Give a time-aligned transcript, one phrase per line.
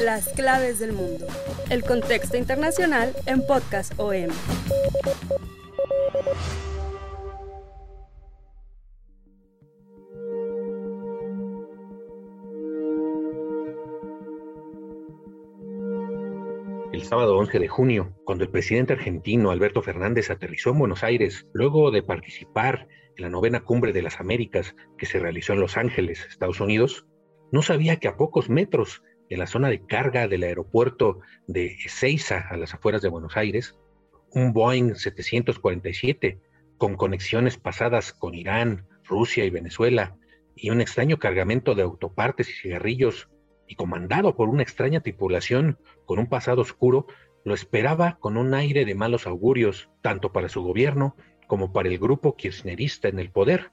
[0.00, 1.26] Las claves del mundo.
[1.70, 4.30] El contexto internacional en Podcast OM.
[16.92, 21.46] el sábado 11 de junio, cuando el presidente argentino Alberto Fernández aterrizó en Buenos Aires,
[21.52, 25.76] luego de participar en la novena cumbre de las Américas que se realizó en Los
[25.76, 27.06] Ángeles, Estados Unidos,
[27.52, 32.46] no sabía que a pocos metros de la zona de carga del aeropuerto de Ezeiza,
[32.48, 33.76] a las afueras de Buenos Aires,
[34.32, 36.40] un Boeing 747
[36.78, 40.16] con conexiones pasadas con Irán, Rusia y Venezuela,
[40.54, 43.28] y un extraño cargamento de autopartes y cigarrillos
[43.66, 47.06] y comandado por una extraña tripulación con un pasado oscuro,
[47.44, 51.98] lo esperaba con un aire de malos augurios, tanto para su gobierno como para el
[51.98, 53.70] grupo kirchnerista en el poder,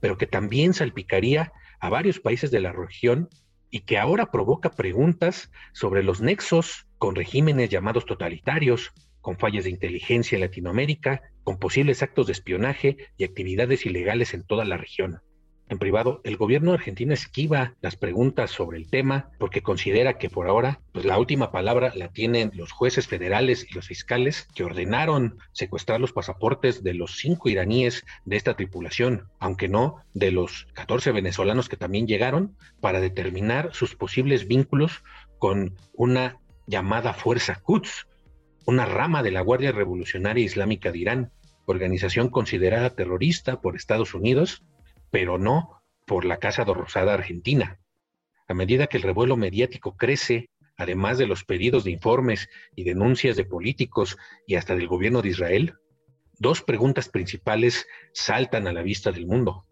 [0.00, 3.28] pero que también salpicaría a varios países de la región
[3.70, 9.70] y que ahora provoca preguntas sobre los nexos con regímenes llamados totalitarios, con fallas de
[9.70, 15.20] inteligencia en Latinoamérica, con posibles actos de espionaje y actividades ilegales en toda la región
[15.68, 20.46] en privado, el gobierno argentino esquiva las preguntas sobre el tema porque considera que por
[20.46, 25.38] ahora pues la última palabra la tienen los jueces federales y los fiscales que ordenaron
[25.52, 31.10] secuestrar los pasaportes de los cinco iraníes de esta tripulación, aunque no de los 14
[31.10, 35.02] venezolanos que también llegaron, para determinar sus posibles vínculos
[35.38, 38.06] con una llamada Fuerza Quds,
[38.66, 41.32] una rama de la Guardia Revolucionaria Islámica de Irán,
[41.64, 44.62] organización considerada terrorista por Estados Unidos
[45.10, 47.80] pero no por la Casa Rosada Argentina.
[48.48, 53.36] A medida que el revuelo mediático crece, además de los pedidos de informes y denuncias
[53.36, 55.74] de políticos y hasta del gobierno de Israel,
[56.38, 59.66] dos preguntas principales saltan a la vista del mundo.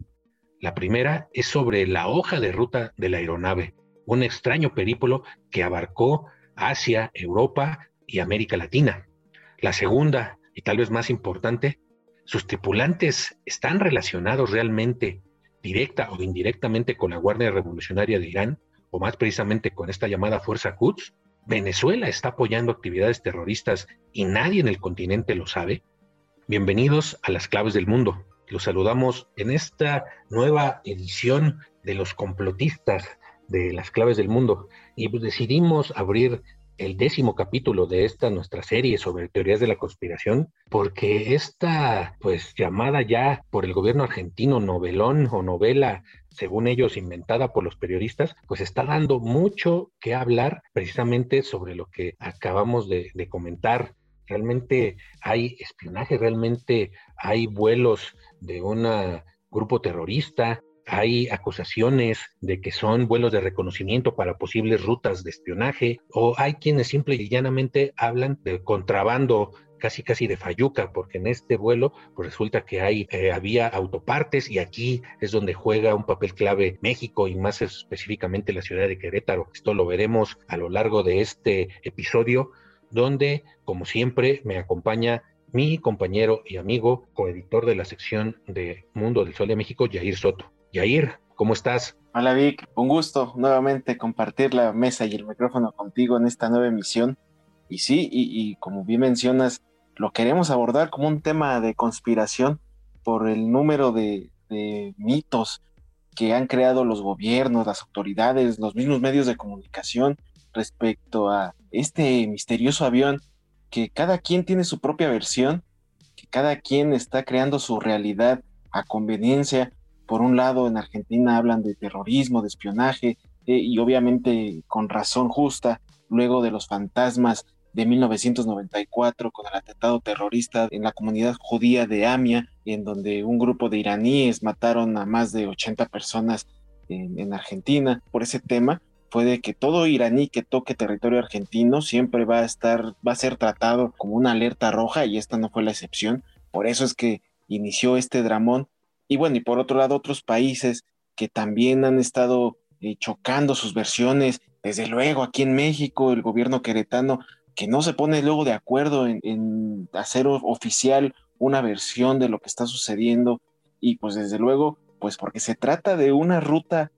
[0.59, 3.75] La primera es sobre la hoja de ruta de la aeronave,
[4.05, 9.07] un extraño perípolo que abarcó Asia, Europa y América Latina.
[9.59, 11.79] La segunda, y tal vez más importante,
[12.25, 15.21] sus tripulantes están relacionados realmente,
[15.61, 18.59] directa o indirectamente, con la Guardia Revolucionaria de Irán,
[18.89, 21.13] o más precisamente con esta llamada Fuerza Quds.
[21.45, 25.83] Venezuela está apoyando actividades terroristas y nadie en el continente lo sabe.
[26.47, 28.25] Bienvenidos a las claves del mundo.
[28.47, 33.07] Los saludamos en esta nueva edición de los complotistas
[33.47, 36.41] de las claves del mundo y pues decidimos abrir
[36.77, 42.53] el décimo capítulo de esta nuestra serie sobre teorías de la conspiración, porque esta pues
[42.55, 48.35] llamada ya por el gobierno argentino novelón o novela, según ellos inventada por los periodistas,
[48.47, 53.95] pues está dando mucho que hablar precisamente sobre lo que acabamos de, de comentar.
[54.27, 58.87] Realmente hay espionaje, realmente hay vuelos de un
[59.49, 65.99] grupo terrorista, hay acusaciones de que son vuelos de reconocimiento para posibles rutas de espionaje,
[66.11, 71.27] o hay quienes simple y llanamente hablan de contrabando casi casi de Fayuca, porque en
[71.27, 76.05] este vuelo pues resulta que hay, eh, había autopartes y aquí es donde juega un
[76.05, 79.49] papel clave México y más específicamente la ciudad de Querétaro.
[79.53, 82.51] Esto lo veremos a lo largo de este episodio,
[82.89, 89.23] donde, como siempre, me acompaña mi compañero y amigo, coeditor de la sección de Mundo
[89.23, 90.54] del Sol de México, Jair Soto.
[90.75, 91.95] Yair, ¿cómo estás?
[92.13, 96.67] Hola Vic, un gusto nuevamente compartir la mesa y el micrófono contigo en esta nueva
[96.67, 97.17] emisión.
[97.69, 99.63] Y sí, y, como bien mencionas,
[99.95, 102.59] lo queremos abordar como un tema de conspiración
[103.05, 105.61] por el número de, de mitos
[106.13, 110.17] que han creado los gobiernos, las autoridades, los mismos medios de comunicación
[110.51, 113.21] respecto a este misterioso avión
[113.69, 115.63] que cada quien tiene su propia versión,
[116.17, 119.71] que cada quien está creando su realidad a conveniencia
[120.05, 123.17] por un lado, en Argentina hablan de terrorismo, de espionaje,
[123.47, 129.99] eh, y obviamente con razón justa, luego de los fantasmas de 1994 con el atentado
[129.99, 135.05] terrorista en la comunidad judía de Amia, en donde un grupo de iraníes mataron a
[135.05, 136.47] más de 80 personas
[136.87, 138.01] en, en Argentina.
[138.11, 138.81] Por ese tema,
[139.11, 143.37] puede que todo iraní que toque territorio argentino siempre va a estar, va a ser
[143.37, 146.23] tratado como una alerta roja y esta no fue la excepción.
[146.51, 148.67] Por eso es que inició este dramón
[149.07, 150.85] y bueno, y por otro lado, otros países
[151.15, 154.41] que también han estado eh, chocando sus versiones.
[154.63, 157.19] Desde luego, aquí en México, el gobierno queretano,
[157.55, 162.47] que no se pone luego de acuerdo en, hacer oficial una versión de lo que
[162.47, 163.41] está sucediendo.
[163.79, 166.91] Y pues desde luego, pues porque se trata de una ruta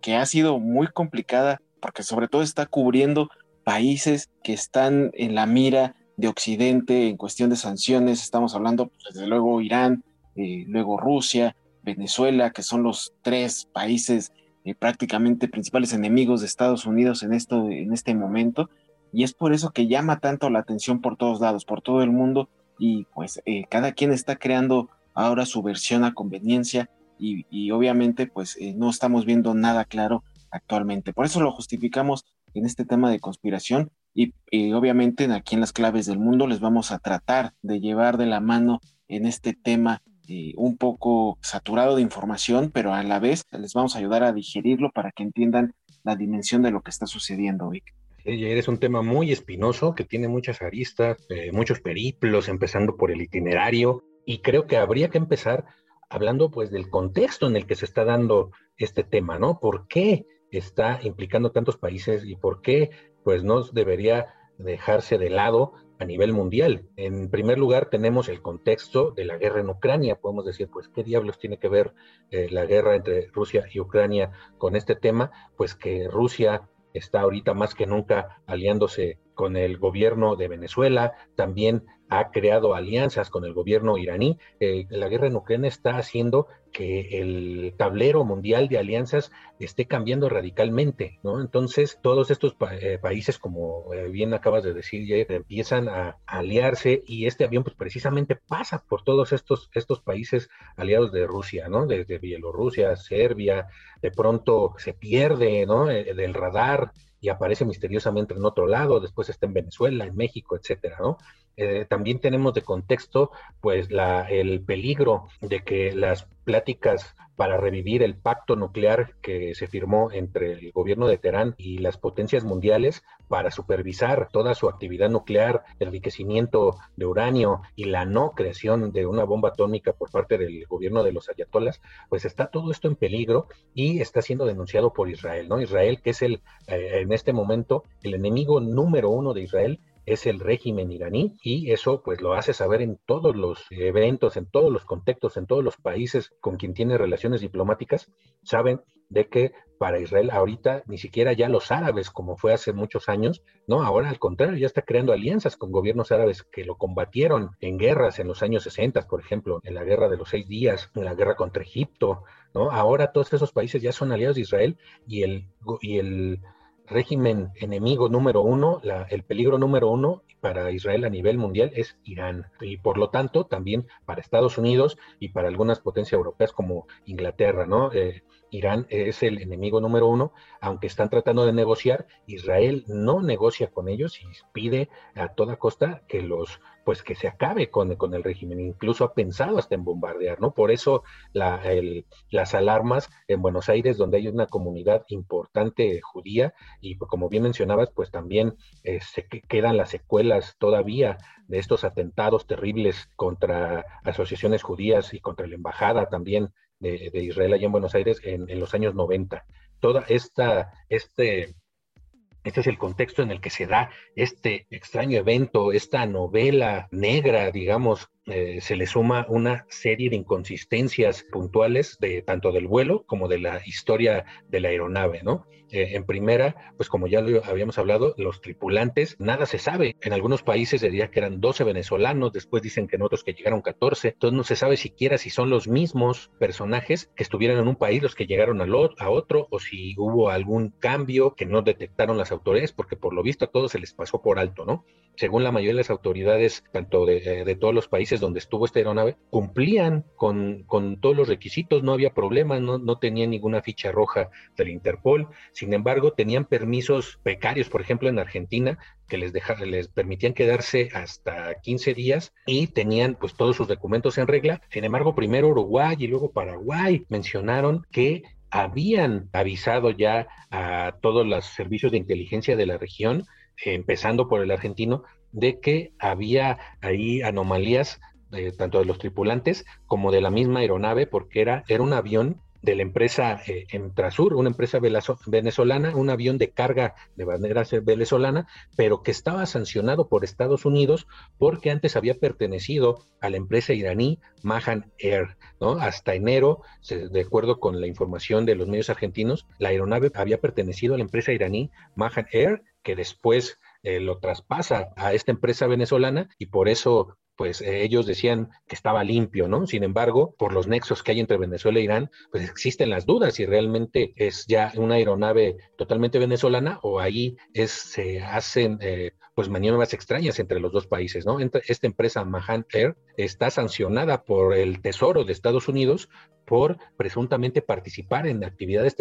[0.00, 3.30] que ha sido muy complicada, porque sobre todo está cubriendo
[3.64, 8.22] países que están en la mira de Occidente en cuestión de sanciones.
[8.22, 10.02] Estamos hablando, pues, desde luego, Irán,
[10.36, 14.32] eh, luego Rusia, Venezuela, que son los tres países
[14.64, 18.70] eh, prácticamente principales enemigos de Estados Unidos en, esto, en este momento.
[19.12, 22.10] Y es por eso que llama tanto la atención por todos lados, por todo el
[22.10, 22.48] mundo.
[22.78, 26.88] Y pues eh, cada quien está creando ahora su versión a conveniencia
[27.18, 31.12] y, obviamente pues no estamos viendo nada claro actualmente.
[31.12, 34.34] Por eso lo justificamos en este tema de conspiración y,
[34.72, 38.40] obviamente aquí en las claves del mundo les vamos a tratar de llevar de la
[38.40, 43.74] mano en este tema eh, un poco saturado de información, pero a la vez les
[43.74, 45.74] vamos a ayudar a digerirlo para que entiendan
[46.04, 47.94] la dimensión de lo que está sucediendo, Vic.
[48.24, 53.20] Es un tema muy espinoso que tiene muchas aristas, eh, muchos periplos, empezando por el
[53.20, 55.64] itinerario, y creo que habría que empezar
[56.08, 59.58] hablando pues del contexto en el que se está dando este tema, ¿no?
[59.58, 62.90] ¿Por qué está implicando tantos países y por qué
[63.24, 64.26] pues no debería
[64.58, 66.88] dejarse de lado a nivel mundial.
[66.96, 70.16] En primer lugar, tenemos el contexto de la guerra en Ucrania.
[70.16, 71.94] Podemos decir, pues, ¿qué diablos tiene que ver
[72.30, 75.30] eh, la guerra entre Rusia y Ucrania con este tema?
[75.56, 81.86] Pues que Rusia está ahorita más que nunca aliándose con el gobierno de Venezuela, también
[82.18, 84.38] ha creado alianzas con el gobierno iraní.
[84.60, 90.28] Eh, la guerra en Ucrania está haciendo que el tablero mundial de alianzas esté cambiando
[90.28, 91.40] radicalmente, ¿no?
[91.40, 97.02] Entonces, todos estos eh, países, como eh, bien acabas de decir, ya empiezan a, aliarse
[97.06, 101.86] y este avión, pues precisamente pasa por todos estos, estos países aliados de Rusia, ¿no?
[101.86, 103.68] Desde Bielorrusia, Serbia,
[104.02, 105.86] de pronto se pierde, ¿no?
[105.86, 106.92] del radar
[107.22, 111.18] y aparece misteriosamente en otro lado, después está en Venezuela, en México, etcétera, ¿no?
[111.56, 118.02] Eh, también tenemos de contexto, pues, la, el peligro de que las pláticas para revivir
[118.02, 123.02] el pacto nuclear que se firmó entre el gobierno de Teherán y las potencias mundiales
[123.28, 129.06] para supervisar toda su actividad nuclear, el enriquecimiento de uranio y la no creación de
[129.06, 132.96] una bomba atómica por parte del gobierno de los ayatolas, pues está todo esto en
[132.96, 135.60] peligro y está siendo denunciado por Israel, ¿no?
[135.60, 140.26] Israel, que es el, eh, en este momento, el enemigo número uno de Israel es
[140.26, 144.72] el régimen iraní y eso pues lo hace saber en todos los eventos, en todos
[144.72, 148.10] los contextos, en todos los países con quien tiene relaciones diplomáticas,
[148.42, 153.08] saben de que para Israel ahorita ni siquiera ya los árabes como fue hace muchos
[153.08, 157.50] años, no, ahora al contrario, ya está creando alianzas con gobiernos árabes que lo combatieron
[157.60, 160.90] en guerras en los años 60, por ejemplo, en la guerra de los seis días,
[160.94, 162.22] en la guerra contra Egipto,
[162.54, 162.70] ¿no?
[162.70, 165.48] Ahora todos esos países ya son aliados de Israel y el,
[165.80, 166.40] y el
[166.92, 172.46] régimen enemigo número uno, el peligro número uno para Israel a nivel mundial es Irán
[172.60, 177.66] y por lo tanto también para Estados Unidos y para algunas potencias europeas como Inglaterra,
[177.66, 177.92] ¿no?
[177.92, 183.68] Eh, Irán es el enemigo número uno, aunque están tratando de negociar, Israel no negocia
[183.68, 188.14] con ellos y pide a toda costa que los, pues que se acabe con, con
[188.14, 190.52] el régimen, incluso ha pensado hasta en bombardear, ¿no?
[190.52, 191.02] Por eso
[191.32, 191.60] la,
[192.30, 197.90] las alarmas en Buenos Aires, donde hay una comunidad importante judía, y como bien mencionabas,
[197.90, 201.18] pues también se quedan las secuelas todavía
[201.48, 207.66] de estos atentados terribles contra asociaciones judías y contra la embajada también de, Israel allá
[207.66, 209.44] en Buenos Aires en, los años 90.
[209.80, 211.54] Toda esta, este,
[212.44, 217.50] este es el contexto en el que se da este extraño evento, esta novela negra,
[217.50, 223.28] digamos, eh, se le suma una serie de inconsistencias puntuales de tanto del vuelo como
[223.28, 225.46] de la historia de la aeronave, ¿no?
[225.72, 229.96] Eh, en primera, pues como ya lo habíamos hablado, los tripulantes, nada se sabe.
[230.02, 233.62] En algunos países diría que eran 12 venezolanos, después dicen que en otros que llegaron
[233.62, 237.76] 14, entonces no se sabe siquiera si son los mismos personajes que estuvieron en un
[237.76, 238.66] país los que llegaron a,
[238.98, 243.22] a otro o si hubo algún cambio que no detectaron las autoridades, porque por lo
[243.22, 244.84] visto a todos se les pasó por alto, ¿no?
[245.16, 248.64] Según la mayoría de las autoridades, tanto de, eh, de todos los países donde estuvo
[248.64, 253.62] esta aeronave, cumplían con, con todos los requisitos, no había problema, no, no tenían ninguna
[253.62, 258.78] ficha roja del Interpol, sin embargo, tenían permisos precarios, por ejemplo, en Argentina,
[259.08, 259.32] que les,
[259.66, 264.62] les permitían quedarse hasta 15 días y tenían pues todos sus documentos en regla.
[264.70, 271.46] Sin embargo, primero Uruguay y luego Paraguay mencionaron que habían avisado ya a todos los
[271.46, 273.24] servicios de inteligencia de la región,
[273.64, 278.00] empezando por el argentino, de que había ahí anomalías
[278.32, 282.40] eh, tanto de los tripulantes como de la misma aeronave, porque era, era un avión
[282.62, 284.78] de la empresa eh, Entrasur, una empresa
[285.26, 288.46] venezolana, un avión de carga de bandera venezolana,
[288.76, 291.08] pero que estaba sancionado por Estados Unidos
[291.38, 295.72] porque antes había pertenecido a la empresa iraní Mahan Air, ¿no?
[295.72, 300.94] Hasta enero, de acuerdo con la información de los medios argentinos, la aeronave había pertenecido
[300.94, 306.28] a la empresa iraní Mahan Air, que después eh, lo traspasa a esta empresa venezolana
[306.38, 309.66] y por eso pues eh, ellos decían que estaba limpio, ¿no?
[309.66, 313.34] Sin embargo, por los nexos que hay entre Venezuela e Irán, pues existen las dudas
[313.34, 319.48] si realmente es ya una aeronave totalmente venezolana o ahí es, se hacen eh, pues
[319.48, 321.38] maniobras extrañas entre los dos países, ¿no?
[321.40, 326.08] Esta empresa Mahan Air está sancionada por el Tesoro de Estados Unidos
[326.44, 328.96] por presuntamente participar en actividades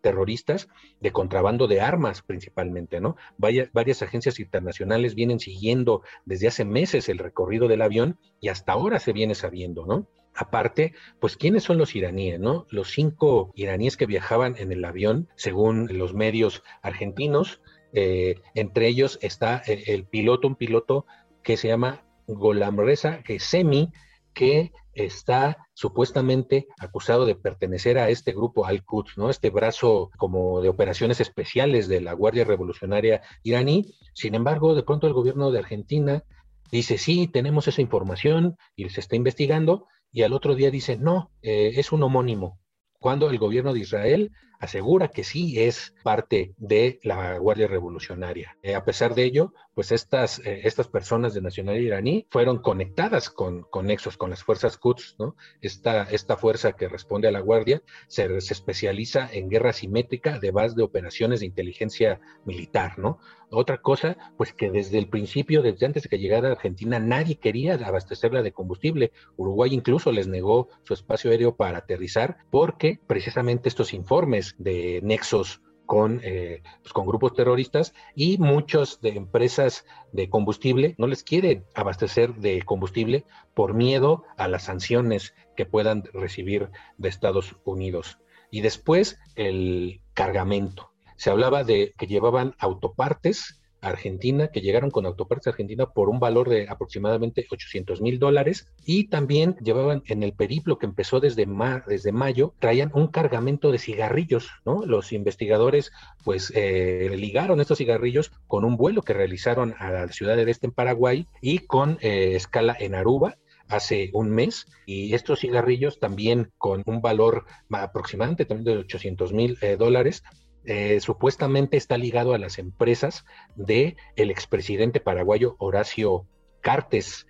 [0.00, 0.68] terroristas
[1.00, 3.16] de contrabando de armas principalmente, ¿no?
[3.38, 8.98] varias agencias internacionales vienen siguiendo desde hace meses el recorrido del avión y hasta ahora
[8.98, 10.08] se viene sabiendo, ¿no?
[10.34, 12.66] Aparte, pues, ¿quiénes son los iraníes, no?
[12.70, 17.60] Los cinco iraníes que viajaban en el avión, según los medios argentinos,
[17.92, 21.06] eh, entre ellos está el, piloto, un piloto
[21.42, 23.92] que se llama Golamreza Gesemi,
[24.34, 29.30] que está supuestamente acusado de pertenecer a este grupo Al-Quds, ¿no?
[29.30, 33.94] Este brazo como de operaciones especiales de la Guardia Revolucionaria iraní.
[34.14, 36.24] Sin embargo, de pronto el gobierno de Argentina
[36.70, 41.30] dice, sí, tenemos esa información y se está investigando, y al otro día dice, no,
[41.42, 42.58] eh, es un homónimo.
[42.98, 48.56] Cuando el gobierno de Israel asegura que sí es parte de la Guardia Revolucionaria.
[48.62, 53.30] Eh, a pesar de ello, pues estas, eh, estas personas de nacionalidad iraní fueron conectadas
[53.30, 55.34] con, con nexos, con las fuerzas Quds, ¿no?
[55.62, 60.50] Esta, esta fuerza que responde a la Guardia se, se especializa en guerra simétrica de
[60.50, 63.18] base de operaciones de inteligencia militar, ¿no?
[63.52, 67.36] Otra cosa, pues que desde el principio, desde antes de que llegara a Argentina, nadie
[67.36, 69.10] quería abastecerla de combustible.
[69.36, 75.60] Uruguay incluso les negó su espacio aéreo para aterrizar porque precisamente estos informes de nexos
[75.90, 81.64] con, eh, pues, con grupos terroristas y muchas de empresas de combustible no les quieren
[81.74, 88.18] abastecer de combustible por miedo a las sanciones que puedan recibir de Estados Unidos.
[88.52, 90.92] Y después el cargamento.
[91.16, 96.48] Se hablaba de que llevaban autopartes Argentina, que llegaron con Autopartes Argentina por un valor
[96.48, 101.46] de aproximadamente 800 mil dólares y también llevaban en el periplo que empezó desde,
[101.86, 104.84] desde mayo, traían un cargamento de cigarrillos, ¿no?
[104.84, 105.92] Los investigadores
[106.24, 110.66] pues eh, ligaron estos cigarrillos con un vuelo que realizaron a la ciudad de Este
[110.66, 113.36] en Paraguay y con eh, escala en Aruba
[113.68, 119.58] hace un mes y estos cigarrillos también con un valor aproximadamente también de 800 mil
[119.60, 120.24] eh, dólares
[120.64, 123.24] eh, supuestamente está ligado a las empresas
[123.56, 126.26] de el expresidente paraguayo Horacio
[126.60, 127.26] Cartes.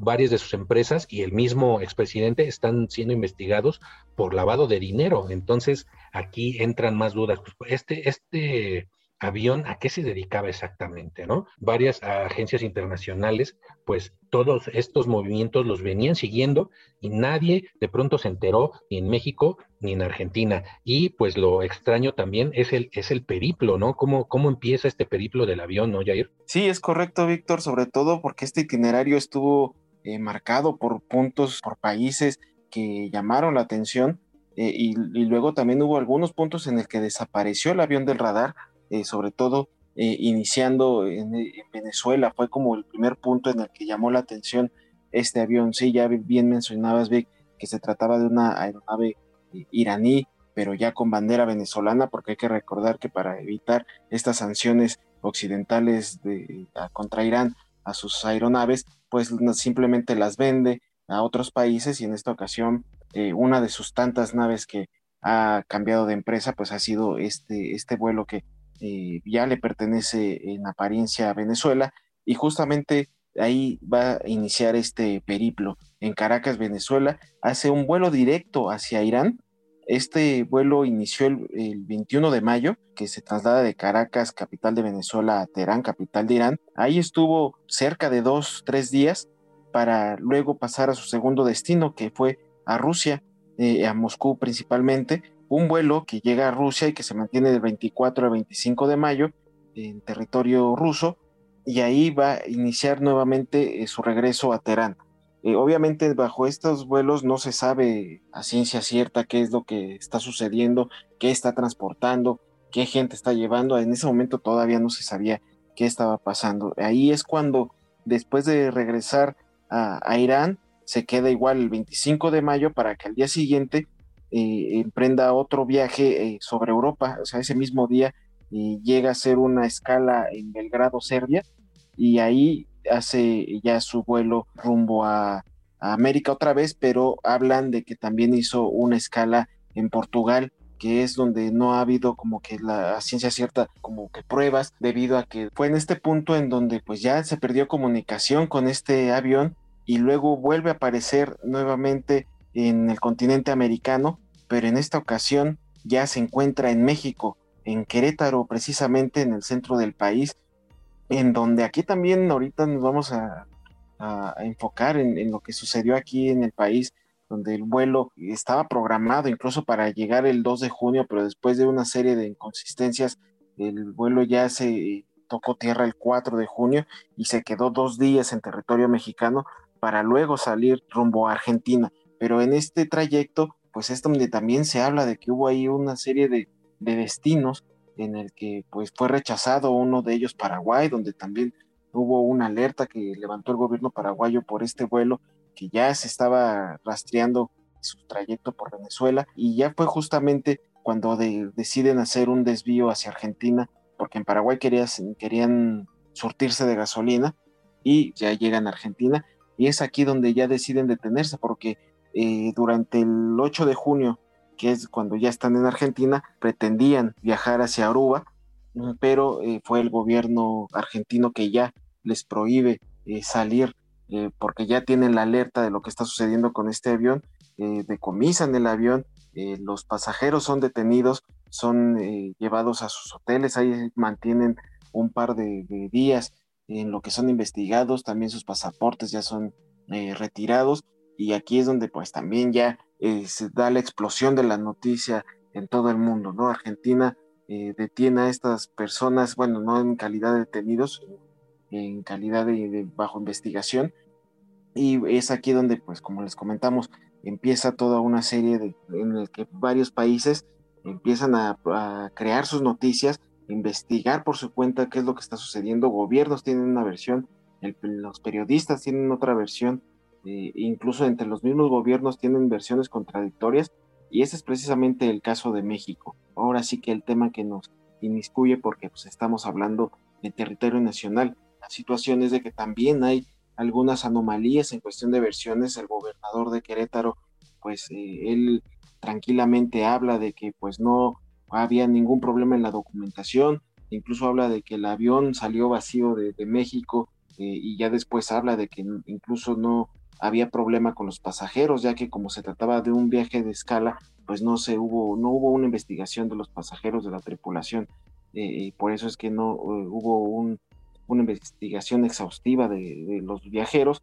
[0.00, 3.80] Varias de sus empresas y el mismo expresidente están siendo investigados
[4.14, 5.30] por lavado de dinero.
[5.30, 7.40] Entonces, aquí entran más dudas.
[7.66, 8.88] Este, este
[9.20, 11.26] avión, ¿a qué se dedicaba exactamente?
[11.26, 11.46] ¿no?
[11.58, 18.28] Varias agencias internacionales, pues todos estos movimientos los venían siguiendo y nadie de pronto se
[18.28, 20.64] enteró ni en México ni en Argentina.
[20.84, 23.94] Y pues lo extraño también es el, es el periplo, ¿no?
[23.94, 26.30] ¿Cómo, ¿Cómo empieza este periplo del avión, ¿no, Jair?
[26.46, 31.76] Sí, es correcto, Víctor, sobre todo porque este itinerario estuvo eh, marcado por puntos, por
[31.76, 34.20] países que llamaron la atención.
[34.56, 38.18] Eh, y, y luego también hubo algunos puntos en el que desapareció el avión del
[38.18, 38.54] radar,
[38.90, 41.32] eh, sobre todo eh, iniciando en,
[41.72, 44.72] Venezuela, fue como el primer punto en el que llamó la atención
[45.12, 45.74] este avión.
[45.74, 47.28] Sí, ya bien mencionabas, Vic,
[47.58, 49.16] que se trataba de una aeronave
[49.54, 54.38] eh, iraní, pero ya con bandera venezolana, porque hay que recordar que para evitar estas
[54.38, 57.54] sanciones occidentales de, contra Irán
[57.84, 62.84] a sus aeronaves, pues simplemente las vende a otros países y en esta ocasión
[63.34, 64.88] una de sus tantas naves que
[65.22, 68.44] ha cambiado de empresa, pues ha sido este, este vuelo que
[68.80, 71.92] eh, ya le pertenece en apariencia a Venezuela
[72.24, 73.08] y justamente
[73.38, 79.40] ahí va a iniciar este periplo en Caracas, Venezuela, hace un vuelo directo hacia Irán.
[79.86, 85.40] Este vuelo inició el, 21 de mayo, que se traslada de Caracas, capital de Venezuela,
[85.40, 86.60] a Teherán, capital de Irán.
[86.76, 89.28] Ahí estuvo cerca de dos, tres días
[89.72, 93.22] para luego pasar a su segundo destino, que fue a Rusia,
[93.58, 97.60] eh, a Moscú principalmente, un vuelo que llega a Rusia y que se mantiene del
[97.60, 99.30] 24 al 25 de mayo
[99.74, 101.18] en territorio ruso
[101.66, 104.96] y ahí va a iniciar nuevamente eh, su regreso a Teherán.
[105.42, 109.96] Eh, obviamente bajo estos vuelos no se sabe a ciencia cierta qué es lo que
[109.96, 110.88] está sucediendo,
[111.18, 112.40] qué está transportando,
[112.70, 113.76] qué gente está llevando.
[113.76, 115.42] En ese momento todavía no se sabía
[115.74, 116.74] qué estaba pasando.
[116.76, 119.36] Ahí es cuando después de regresar
[119.68, 123.88] a, a Irán se queda igual el 25 de mayo para que al día siguiente
[124.30, 128.14] eh, emprenda otro viaje eh, sobre Europa, o sea, ese mismo día
[128.50, 131.44] llega a hacer una escala en Belgrado, Serbia,
[131.96, 135.44] y ahí hace ya su vuelo rumbo a,
[135.82, 141.14] América otra vez, pero hablan de que también hizo una escala en Portugal que es
[141.14, 145.48] donde no ha habido como que la ciencia cierta como que pruebas debido a que
[145.54, 149.98] fue en este punto en donde pues ya se perdió comunicación con este avión y
[149.98, 156.20] luego vuelve a aparecer nuevamente en el continente americano, pero en esta ocasión ya se
[156.20, 160.36] encuentra en México, en Querétaro precisamente en el centro del país,
[161.08, 163.46] en donde aquí también ahorita nos vamos a,
[164.38, 166.94] enfocar en, lo que sucedió aquí en el país,
[167.28, 171.66] donde el vuelo estaba programado incluso para llegar el 2 de junio, pero después de
[171.66, 173.18] una serie de inconsistencias,
[173.58, 178.32] el vuelo ya se tocó tierra el 4 de junio y se quedó dos días
[178.32, 179.44] en territorio mexicano
[179.80, 181.92] para luego salir rumbo a Argentina.
[182.20, 185.96] Pero en este trayecto, pues es donde también se habla de que hubo ahí una
[185.96, 187.64] serie de, de destinos
[187.96, 191.54] en el que pues fue rechazado uno de ellos Paraguay, donde también
[191.92, 195.22] hubo una alerta que levantó el gobierno paraguayo por este vuelo
[195.56, 197.50] que ya se estaba rastreando
[197.80, 203.70] su trayecto por Venezuela y ya fue justamente cuando deciden hacer un desvío hacia Argentina,
[203.96, 207.34] porque en Paraguay querían surtirse de gasolina
[207.82, 209.24] y ya llegan a Argentina
[209.56, 211.78] y es aquí donde ya deciden detenerse porque
[212.14, 214.18] eh, durante el 8 de junio
[214.60, 218.24] que es cuando ya están en Argentina, pretendían viajar hacia Aruba,
[218.74, 223.74] mm, pero eh, fue el gobierno argentino que ya les prohíbe eh, salir
[224.10, 227.22] eh, porque ya tienen la alerta de lo que está sucediendo con este avión,
[227.56, 231.98] decomisan el avión, los pasajeros son detenidos, son
[232.38, 234.56] llevados a sus hoteles, ahí mantienen
[234.92, 236.32] un par de, de, días
[236.68, 239.52] en lo que son investigados, también sus pasaportes ya son
[239.88, 240.84] retirados
[241.20, 245.26] y aquí es donde pues también ya eh, se da la explosión de la noticia
[245.52, 246.48] en todo el mundo, ¿no?
[246.48, 247.14] Argentina
[247.46, 251.06] eh, detiene a estas personas, bueno, no en calidad de detenidos,
[251.70, 253.92] en calidad de, bajo investigación,
[254.74, 256.90] y es aquí donde, pues, como les comentamos,
[257.22, 260.46] empieza toda una serie de, en el que varios países
[260.84, 261.58] empiezan a,
[262.14, 266.64] crear sus noticias, investigar por su cuenta qué es lo que está sucediendo, gobiernos tienen
[266.64, 267.28] una versión,
[267.82, 269.82] los periodistas tienen otra versión,
[270.24, 273.72] eh, incluso entre los mismos gobiernos tienen versiones contradictorias
[274.10, 276.16] y ese es precisamente el caso de México.
[276.36, 281.36] Ahora sí que el tema que nos inmiscuye porque pues, estamos hablando de territorio nacional.
[281.60, 285.76] La situación es de que también hay algunas anomalías en cuestión de versiones.
[285.76, 287.16] El gobernador de Querétaro,
[287.60, 288.62] pues eh, él
[289.00, 294.62] tranquilamente habla de que pues no había ningún problema en la documentación, incluso habla de
[294.62, 299.56] que el avión salió vacío de, México eh, y ya después habla de que incluso
[299.56, 299.88] no
[300.20, 303.98] había problema con los pasajeros, ya que como se trataba de un viaje de escala,
[304.26, 307.88] pues no se hubo, no hubo una investigación de los pasajeros de la tripulación.
[308.34, 310.20] Eh, y por eso es que no eh, hubo
[311.06, 314.02] una investigación exhaustiva de, los viajeros,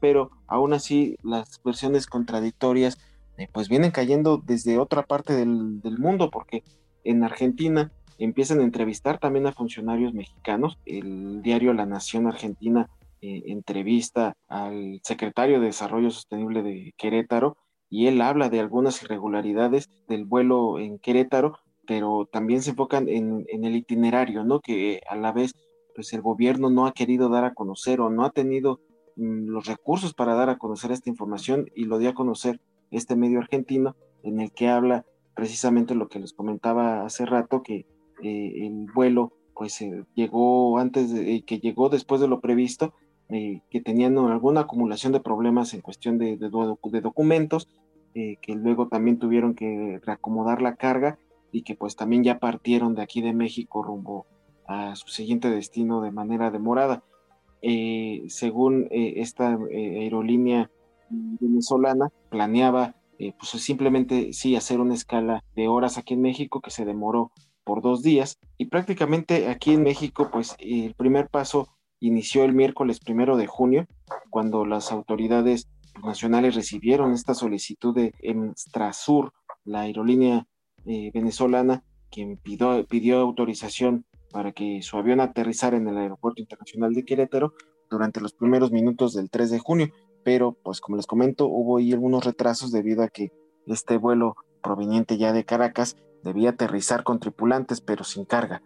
[0.00, 2.98] pero aún así las versiones contradictorias
[3.38, 6.62] eh, pues vienen cayendo desde otra parte del, del mundo, porque
[7.02, 10.78] en Argentina empiezan a entrevistar también a funcionarios mexicanos.
[10.86, 12.88] El diario La Nación Argentina
[13.26, 17.56] eh, entrevista al secretario de Desarrollo Sostenible de Querétaro
[17.90, 21.58] y él habla de algunas irregularidades del vuelo en Querétaro,
[21.88, 24.60] pero también se enfocan en, el itinerario, ¿no?
[24.60, 25.54] Que a la vez,
[25.96, 28.78] pues el gobierno no ha querido dar a conocer o no ha tenido
[29.16, 32.60] mm, los recursos para dar a conocer esta información y lo dio a conocer
[32.92, 37.86] este medio argentino en el que habla precisamente lo que les comentaba hace rato, que
[38.22, 42.94] eh, el vuelo pues eh, llegó antes de que llegó después de lo previsto
[43.28, 47.68] eh, que tenían alguna acumulación de problemas en cuestión de, documentos,
[48.14, 51.18] eh, que luego también tuvieron que reacomodar la carga
[51.50, 54.26] y que pues también ya partieron de aquí de México rumbo
[54.68, 57.02] a su siguiente destino de manera demorada.
[57.62, 60.70] Eh, según esta aerolínea
[61.10, 66.84] venezolana, planeaba pues simplemente sí hacer una escala de horas aquí en México que se
[66.84, 67.32] demoró
[67.64, 73.00] por dos días y prácticamente aquí en México pues el primer paso inició el miércoles
[73.00, 73.86] primero de junio,
[74.30, 75.68] cuando las autoridades
[76.02, 79.32] nacionales recibieron esta solicitud de Emstrasur,
[79.64, 80.46] la aerolínea
[80.84, 87.04] eh, venezolana, quien pidió, autorización para que su avión aterrizara en el Aeropuerto Internacional de
[87.04, 87.54] Querétaro
[87.90, 89.90] durante los primeros minutos del 3 de junio.
[90.24, 93.30] Pero, pues como les comento, hubo ahí algunos retrasos debido a que
[93.66, 98.62] este vuelo proveniente ya de Caracas debía aterrizar con tripulantes, pero sin carga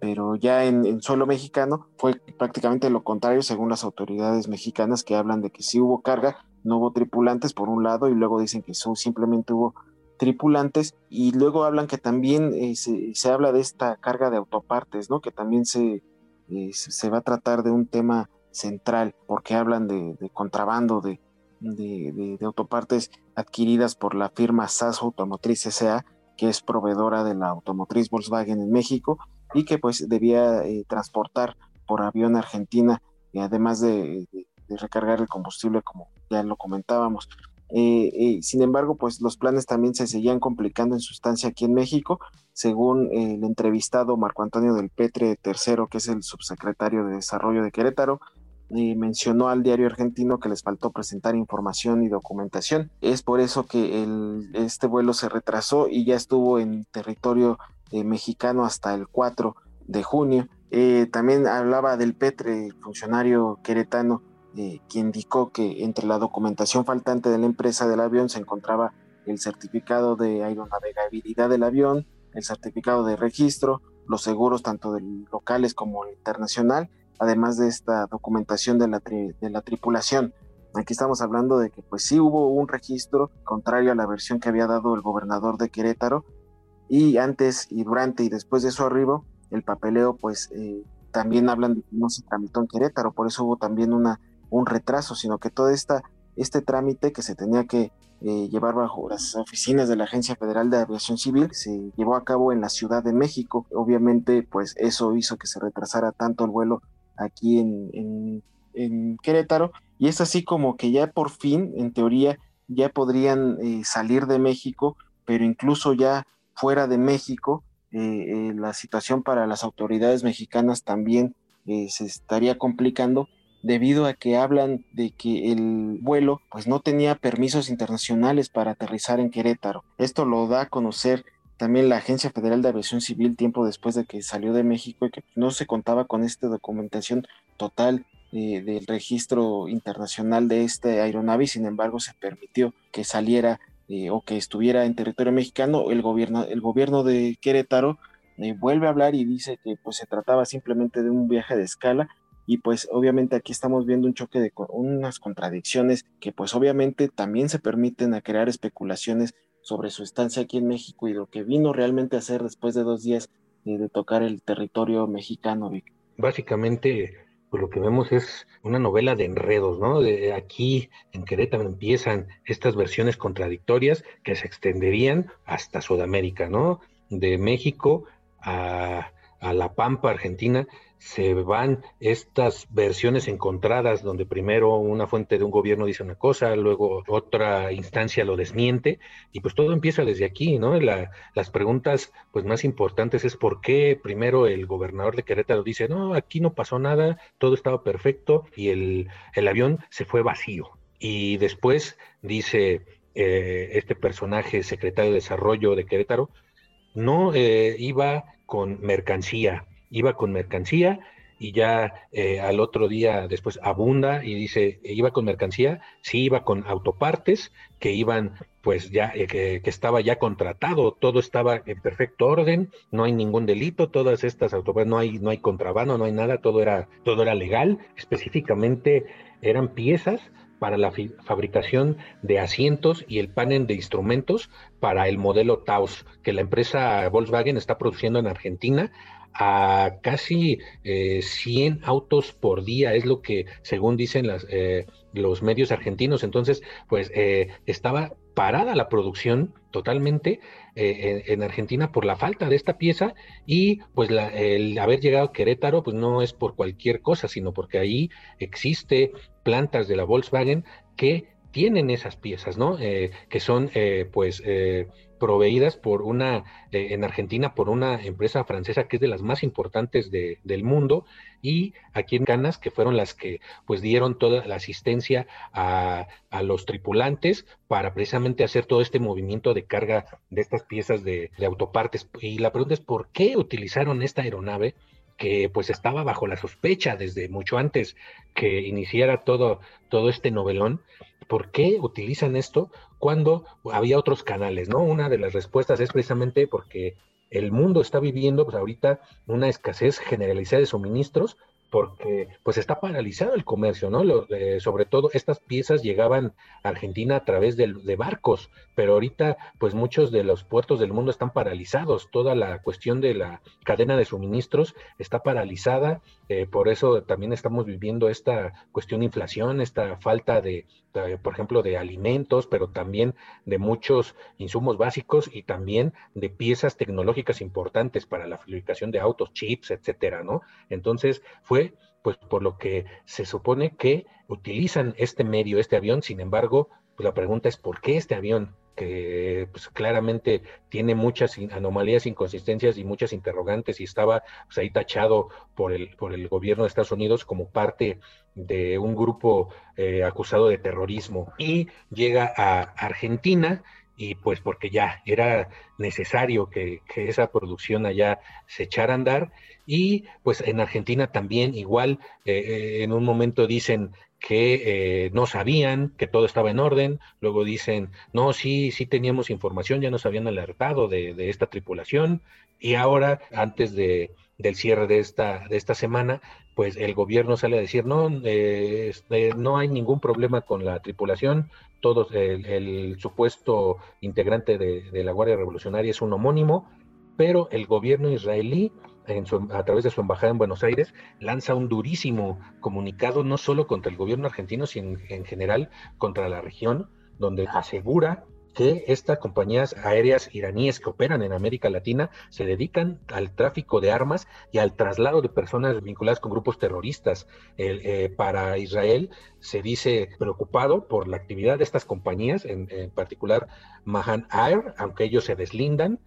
[0.00, 5.42] pero ya en, suelo mexicano fue prácticamente lo contrario según las autoridades mexicanas que hablan
[5.42, 8.72] de que sí hubo carga, no hubo tripulantes por un lado y luego dicen que
[8.74, 9.74] simplemente hubo
[10.18, 15.20] tripulantes y luego hablan que también eh, se, habla de esta carga de autopartes, ¿no?
[15.20, 16.02] Que también se,
[16.48, 21.20] eh, se va a tratar de un tema central porque hablan de, contrabando de,
[21.60, 26.04] de, autopartes adquiridas por la firma SAS Automotriz S.A.,
[26.36, 29.18] que es proveedora de la automotriz Volkswagen en México
[29.54, 34.26] y que pues debía eh, transportar por avión a Argentina, y además de,
[34.68, 37.28] recargar el combustible como ya lo comentábamos.
[37.70, 41.64] Eh, eh, sin embargo, pues los planes también se seguían complicando en su estancia aquí
[41.64, 42.20] en México,
[42.52, 47.72] según el entrevistado Marco Antonio del Petre III, que es el subsecretario de Desarrollo de
[47.72, 48.20] Querétaro,
[48.70, 52.90] mencionó al diario argentino que les faltó presentar información y documentación.
[53.00, 54.06] Es por eso que
[54.54, 57.58] este vuelo se retrasó y ya estuvo en territorio
[57.90, 60.48] eh, mexicano hasta el 4 de junio.
[61.10, 64.22] también hablaba del Petre, funcionario queretano,
[64.56, 68.92] eh, que indicó que entre la documentación faltante de la empresa del avión se encontraba
[69.26, 74.98] el certificado de aeronavegabilidad del avión, el certificado de registro, los seguros tanto
[75.30, 80.34] locales como internacional, además de esta documentación de la, de la tripulación.
[80.74, 84.48] Aquí estamos hablando de que pues sí hubo un registro contrario a la versión que
[84.48, 86.24] había dado el gobernador de Querétaro
[86.90, 91.76] y antes y durante y después de su arribo el papeleo pues eh, también hablan
[91.76, 95.38] de que no se tramitó en Querétaro, por eso hubo también una un retraso, sino
[95.38, 96.02] que todo esta,
[96.36, 100.68] este trámite que se tenía que eh, llevar bajo las oficinas de la Agencia Federal
[100.68, 103.66] de Aviación Civil se llevó a cabo en la Ciudad de México.
[103.72, 106.82] Obviamente, pues eso hizo que se retrasara tanto el vuelo
[107.16, 108.42] aquí en,
[108.74, 109.72] en, Querétaro.
[109.98, 114.38] Y es así como que ya por fin, en teoría, ya podrían eh, salir de
[114.38, 116.26] México, pero incluso ya
[116.60, 121.34] fuera de México, eh, la situación para las autoridades mexicanas también
[121.66, 123.28] se estaría complicando
[123.62, 129.20] debido a que hablan de que el vuelo pues no tenía permisos internacionales para aterrizar
[129.20, 129.84] en Querétaro.
[129.98, 131.24] Esto lo da a conocer
[131.56, 135.10] también la Agencia Federal de Aviación Civil tiempo después de que salió de México y
[135.10, 137.26] que no se contaba con esta documentación
[137.58, 144.08] total eh, del registro internacional de este aeronave sin embargo se permitió que saliera eh,
[144.10, 145.90] o que estuviera en territorio mexicano.
[145.90, 147.98] El gobierno, el gobierno de Querétaro
[148.38, 151.64] eh, vuelve a hablar y dice que pues se trataba simplemente de un viaje de
[151.64, 152.08] escala
[152.46, 157.48] y pues obviamente aquí estamos viendo un choque de unas contradicciones que pues obviamente también
[157.48, 161.72] se permiten a crear especulaciones sobre su estancia aquí en México y lo que vino
[161.72, 163.28] realmente a hacer después de dos días
[163.64, 165.70] de tocar el territorio mexicano,
[166.16, 167.14] Básicamente,
[167.50, 170.00] pues lo que vemos es una novela de enredos, ¿no?
[170.00, 176.80] De aquí en Querétaro empiezan estas versiones contradictorias que se extenderían hasta Sudamérica, ¿no?
[177.08, 178.04] De México
[178.40, 179.10] a,
[179.40, 180.68] a La Pampa, Argentina,
[181.00, 186.54] se van estas versiones encontradas donde primero una fuente de un gobierno dice una cosa,
[186.56, 189.00] luego otra instancia lo desmiente
[189.32, 190.78] y pues todo empieza desde aquí, ¿no?
[190.78, 196.12] las preguntas pues más importantes es por qué primero el gobernador de Querétaro dice, no,
[196.12, 199.08] aquí no pasó nada, todo estaba perfecto y el,
[199.48, 200.68] avión se fue vacío.
[200.98, 202.82] Y después dice
[203.14, 206.28] eh, este personaje, secretario de Desarrollo de Querétaro,
[206.94, 211.00] no eh, iba con mercancía, iba con mercancía
[211.40, 216.44] y ya eh, al otro día después abunda y dice, iba con mercancía, sí iba
[216.44, 222.26] con autopartes que iban pues ya, eh, que, estaba ya contratado, todo estaba en perfecto
[222.26, 226.12] orden, no hay ningún delito, todas estas autopartes, no hay, no hay contrabando, no hay
[226.12, 229.06] nada, todo era, todo era legal, específicamente
[229.40, 230.20] eran piezas
[230.58, 230.92] para la
[231.24, 237.08] fabricación de asientos y el panel de instrumentos para el modelo Taos, que la empresa
[237.08, 238.92] Volkswagen está produciendo en Argentina
[239.34, 245.42] a casi 100 eh, autos por día, es lo que según dicen las, eh, los
[245.42, 246.24] medios argentinos.
[246.24, 250.40] Entonces, pues eh, estaba parada la producción totalmente
[250.74, 253.14] en, Argentina por la falta de esta pieza
[253.44, 257.78] y pues el haber llegado a Querétaro pues no es por cualquier cosa, sino porque
[257.78, 259.12] ahí existe
[259.42, 260.64] plantas de la Volkswagen
[260.96, 262.78] que tienen esas piezas, ¿no?
[262.78, 263.70] que son
[264.12, 264.42] pues
[265.20, 269.44] proveídas por una, eh, en Argentina, por una empresa francesa que es de las más
[269.44, 271.04] importantes del mundo,
[271.42, 276.08] y aquí en Canas, que fueron las que pues dieron toda la asistencia a,
[276.42, 281.46] los tripulantes para precisamente hacer todo este movimiento de carga de estas piezas de, de
[281.46, 282.08] autopartes.
[282.20, 284.74] Y la pregunta es, ¿por qué utilizaron esta aeronave?
[285.20, 287.94] que pues estaba bajo la sospecha desde mucho antes
[288.34, 290.80] que iniciara todo, todo este novelón.
[291.28, 294.68] ¿Por qué utilizan esto cuando había otros canales?
[294.68, 294.78] ¿no?
[294.78, 296.94] Una de las respuestas es precisamente porque
[297.30, 301.36] el mundo está viviendo pues ahorita una escasez generalizada de suministros
[301.70, 304.02] porque pues está paralizado el comercio, ¿no?
[304.30, 306.34] Eh, sobre todo estas piezas llegaban
[306.64, 311.12] a Argentina a través de, barcos, pero ahorita pues muchos de los puertos del mundo
[311.12, 317.02] están paralizados, toda la cuestión de la cadena de suministros está paralizada, eh, por eso
[317.02, 320.66] también estamos viviendo esta cuestión de inflación, esta falta de,
[321.22, 327.40] por ejemplo, de alimentos, pero también de muchos insumos básicos y también de piezas tecnológicas
[327.40, 330.42] importantes para la fabricación de autos, chips, etcétera, ¿no?
[330.68, 336.20] Entonces fue pues por lo que se supone que utilizan este medio, este avión, sin
[336.20, 338.54] embargo, pues la pregunta es ¿por qué este avión?
[338.80, 340.40] Que pues, claramente
[340.70, 346.14] tiene muchas anomalías, inconsistencias y muchas interrogantes y estaba pues, ahí tachado por el, por
[346.14, 348.00] el gobierno de Estados Unidos como parte
[348.34, 351.30] de un grupo eh, acusado de terrorismo.
[351.36, 353.62] Y llega a Argentina
[353.98, 359.30] y pues porque ya era necesario que, esa producción allá se echara a andar.
[359.66, 365.26] Y pues en Argentina también igual eh, eh, en un momento dicen que eh, no
[365.26, 370.06] sabían que todo estaba en orden, luego dicen, no, sí, sí teníamos información, ya nos
[370.06, 372.22] habían alertado de, de esta tripulación
[372.60, 376.20] y ahora antes de, del cierre de esta, de esta semana,
[376.54, 380.80] pues el gobierno sale a decir, no, eh, este, no hay ningún problema con la
[380.80, 386.68] tripulación, todos, el, supuesto integrante de, la Guardia Revolucionaria es un homónimo,
[387.16, 388.72] pero el gobierno israelí,
[389.50, 393.90] a través de su embajada en Buenos Aires, lanza un durísimo comunicado, no solo contra
[393.90, 400.28] el gobierno argentino, sino en general contra la región, donde asegura que estas compañías aéreas
[400.32, 405.22] iraníes que operan en América Latina se dedican al tráfico de armas y al traslado
[405.22, 407.26] de personas vinculadas con grupos terroristas.
[407.56, 413.46] Eh, para Israel se dice preocupado por la actividad de estas compañías, en, particular
[413.84, 416.00] Mahan Air, aunque ellos se deslindan,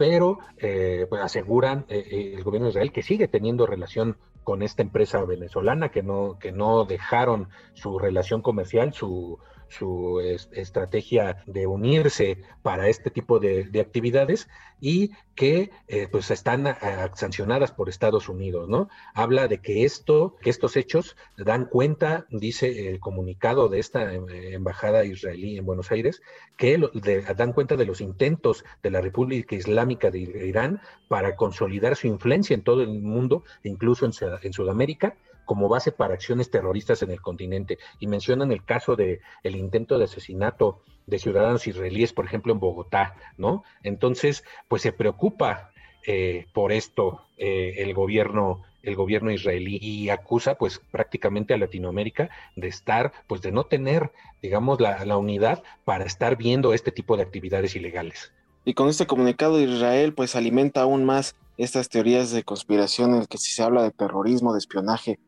[0.00, 4.80] pero eh, pues aseguran eh, el gobierno de Israel que sigue teniendo relación con esta
[4.80, 9.38] empresa venezolana, que no, que no dejaron su relación comercial, su,
[9.70, 10.20] su
[10.52, 14.48] estrategia de unirse para este tipo de, actividades
[14.80, 16.76] y que eh, pues están
[17.14, 18.88] sancionadas por Estados Unidos, ¿no?
[19.14, 24.54] Habla de que esto, que estos hechos dan cuenta, dice el comunicado de esta eh,
[24.54, 26.20] embajada israelí en Buenos Aires,
[26.56, 26.78] que
[27.36, 32.54] dan cuenta de los intentos de la República Islámica de Irán para consolidar su influencia
[32.54, 35.16] en todo el mundo, incluso en Sudamérica,
[35.50, 37.80] como base para acciones terroristas en el continente.
[37.98, 42.60] Y mencionan el caso de el intento de asesinato de ciudadanos israelíes, por ejemplo, en
[42.60, 43.64] Bogotá, ¿no?
[43.82, 45.72] Entonces, pues se preocupa
[46.06, 52.30] eh, por esto eh, el gobierno el gobierno israelí y acusa pues prácticamente a Latinoamérica
[52.54, 57.16] de estar pues de no tener digamos la, la unidad para estar viendo este tipo
[57.16, 58.32] de actividades ilegales.
[58.64, 63.22] Y con este comunicado de Israel pues alimenta aún más estas teorías de conspiración en
[63.22, 65.18] el que si se habla de terrorismo, de espionaje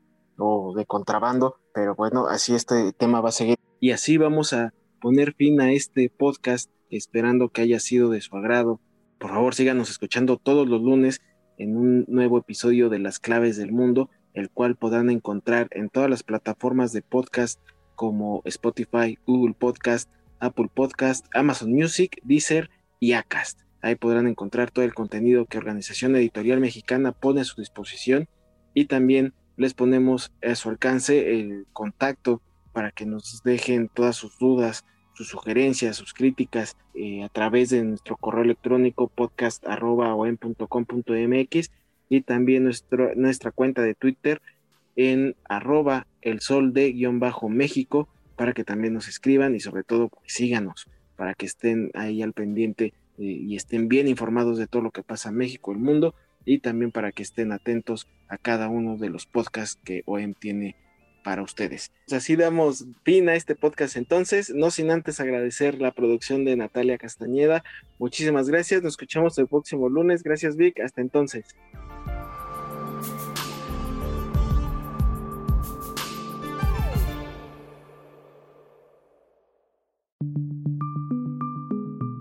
[0.42, 3.56] o de contrabando, pero bueno, así este tema va a seguir.
[3.80, 8.36] Y así vamos a poner fin a este podcast, esperando que haya sido de su
[8.36, 8.80] agrado.
[9.18, 11.20] Por favor, síganos escuchando todos los lunes
[11.58, 16.10] en un nuevo episodio de Las Claves del Mundo, el cual podrán encontrar en todas
[16.10, 17.60] las plataformas de podcast
[17.94, 23.60] como Spotify, Google Podcast, Apple Podcast, Amazon Music, Deezer y Acast.
[23.80, 28.28] Ahí podrán encontrar todo el contenido que Organización Editorial Mexicana pone a su disposición
[28.74, 32.40] y también les ponemos a su alcance el contacto
[32.72, 34.84] para que nos dejen todas sus dudas,
[35.14, 41.70] sus sugerencias, sus críticas eh, a través de nuestro correo electrónico podcast.com.mx
[42.08, 42.70] y también
[43.16, 44.40] nuestra cuenta de Twitter
[44.96, 49.84] en arroba el sol de guion bajo México para que también nos escriban y sobre
[49.84, 54.66] todo pues, síganos para que estén ahí al pendiente eh, y estén bien informados de
[54.66, 58.38] todo lo que pasa en México, el mundo y también para que estén atentos a
[58.38, 60.76] cada uno de los podcasts que OEM tiene
[61.22, 61.92] para ustedes.
[62.10, 66.98] Así damos fin a este podcast entonces, no sin antes agradecer la producción de Natalia
[66.98, 67.62] Castañeda.
[67.98, 70.22] Muchísimas gracias, nos escuchamos el próximo lunes.
[70.22, 71.44] Gracias Vic, hasta entonces.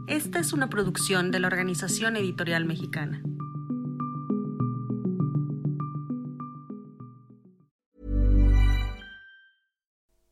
[0.07, 3.23] Esta es una producción de la Organización Editorial Mexicana.